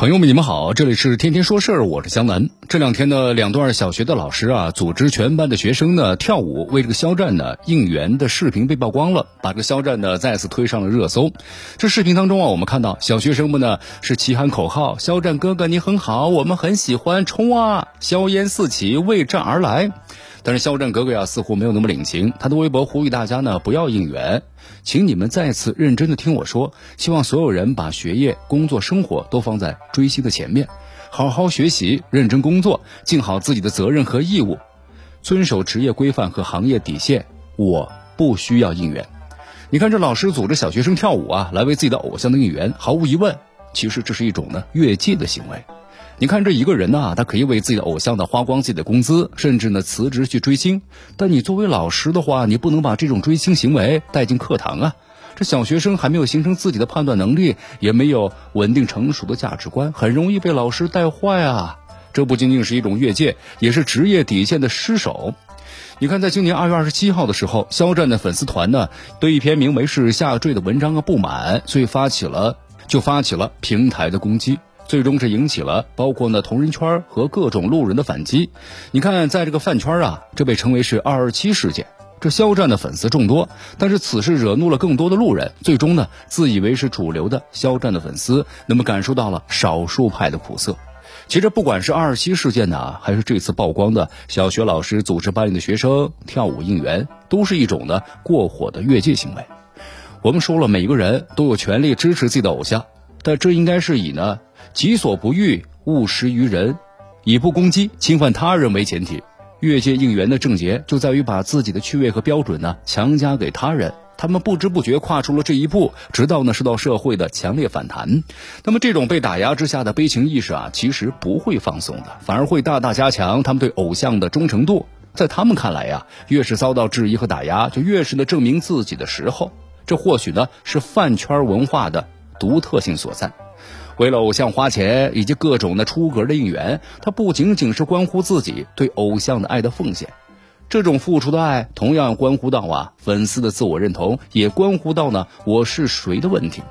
[0.00, 2.48] 朋友们，你们好，这里是天天说事儿，我是江南。
[2.70, 11.32] 这两天呢，两段小学的老师啊，组织全班的学生呢跳舞为这个肖战呢应援的视频被曝光了，把这个肖战呢再次推上了热搜。
[11.76, 19.92] 这视频当中啊，我们看到小学生们呢是齐喊口号：“肖战哥哥你很好，我们很喜欢，冲啊！”硝烟四起，为战而来。
[20.42, 22.32] 但是肖战哥哥呀，似乎没有那么领情。
[22.38, 24.42] 他的微博呼吁大家呢，不要应援，
[24.82, 26.72] 请你们再次认真的听我说。
[26.96, 30.68] 希望所有人把学业、工作、生活都放在追星的前面，
[31.10, 34.58] 好好学习，认真工作，尽好自己的责任和义务，
[35.22, 37.26] 遵守职业规范和行业底线。
[37.56, 39.06] 我不需要应援。
[39.68, 43.38] 你看，这老师组织小学生跳舞啊，来为自己的偶像的应援，毫无疑问，
[43.74, 45.62] 其实这是一种呢越界的行为。
[46.20, 50.82] 你看这一个人呢，他可以为自己的偶像呢花光自己的工资，甚至呢辞职去追星。
[51.16, 54.94] 但你作为老师的话，你不能把这种追星行为带进课堂啊！
[55.34, 61.78] 这小学生还没有形成自己的判断能力，也没有稳定成熟的价值观，很容易被老师带坏啊！
[62.12, 65.32] 这不仅仅是一种越界，也是职业底线的失守。
[66.00, 74.58] 你看，在今年二月二十七号的时候，肖战的粉丝团呢对一篇名为是下坠的文章啊不满，所以发起了就发起了平台的攻击。
[74.90, 78.50] 最终是引起了包括呢同人圈和各种路人的反击。
[78.90, 81.86] 你看，在这个饭圈啊，这被称为是“二二七事件”。
[82.18, 85.52] 这肖战的粉丝众多，但是此事惹怒了更多的路人。
[85.62, 90.74] 最终呢，自以为是主流的肖战的粉丝，那么感受到了少数派的苦涩。
[91.28, 99.44] 其实，不管是“二二七事件”呢，还是这次曝光的小学老师组织班里的学生跳舞应援，都是一种呢过火的越界行为。
[100.20, 102.86] 我们说了，每个人都有权利支持自己的偶像，
[103.22, 104.40] 但这应该是以呢。
[104.72, 106.76] 己所不欲，勿施于人，
[107.24, 109.22] 以不攻击、侵犯他人为前提。
[109.60, 118.24] 越界应援的症结就在于把自己的趣味和标准呢强加给他人，他们不知不觉跨出了这一步，直到呢受到社会的强烈反弹。
[118.64, 124.86] 那么这种被打压之下的悲情意识啊，其实不会放松的，反而会大大加强他们对偶像的忠诚度。
[125.12, 129.52] 在他们看来呀，越是遭到质疑和打压，就越是呢证明自己的时候。
[129.84, 133.32] 这或许呢是饭圈文化的独特性所在。
[134.00, 140.08] 为了偶像花钱以及各种的出格的应援，它不仅仅是关乎自己对偶像的爱的奉献，
[140.70, 146.62] 这种付出的爱同样关乎到啊粉丝的自我认同，也关乎到呢我是谁的问题。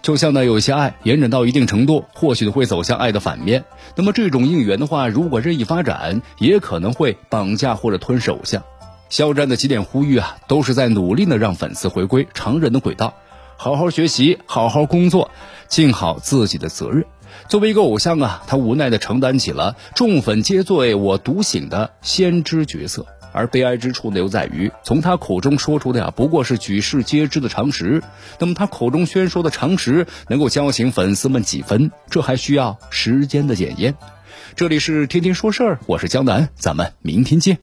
[0.00, 3.66] 就像呢有些爱延展到一定程度，或许会走向爱的反面。
[3.94, 8.62] 那么这种应援的话，如果任意发展，也可能会绑架或者吞噬偶像。
[9.10, 13.12] 肖战的几点呼吁啊，都是在努力的让粉丝回归常人的轨道。
[13.58, 15.30] 好好学习，好好工作，
[15.72, 17.02] 尽好自己的责任。
[17.48, 23.06] 作为一个偶像啊，他无奈地承担起了众粉皆醉我独醒的先知角色。
[23.32, 28.02] 而悲哀之处呢，又在于从他口中说出的呀，不过是举世皆知的常识。
[28.38, 31.90] 那么他口中宣说的常识，能够叫醒粉丝们几分？
[32.10, 33.94] 这还需要时间的检验。
[34.54, 37.56] 这里是天天说事儿，我是江南，咱们明天见。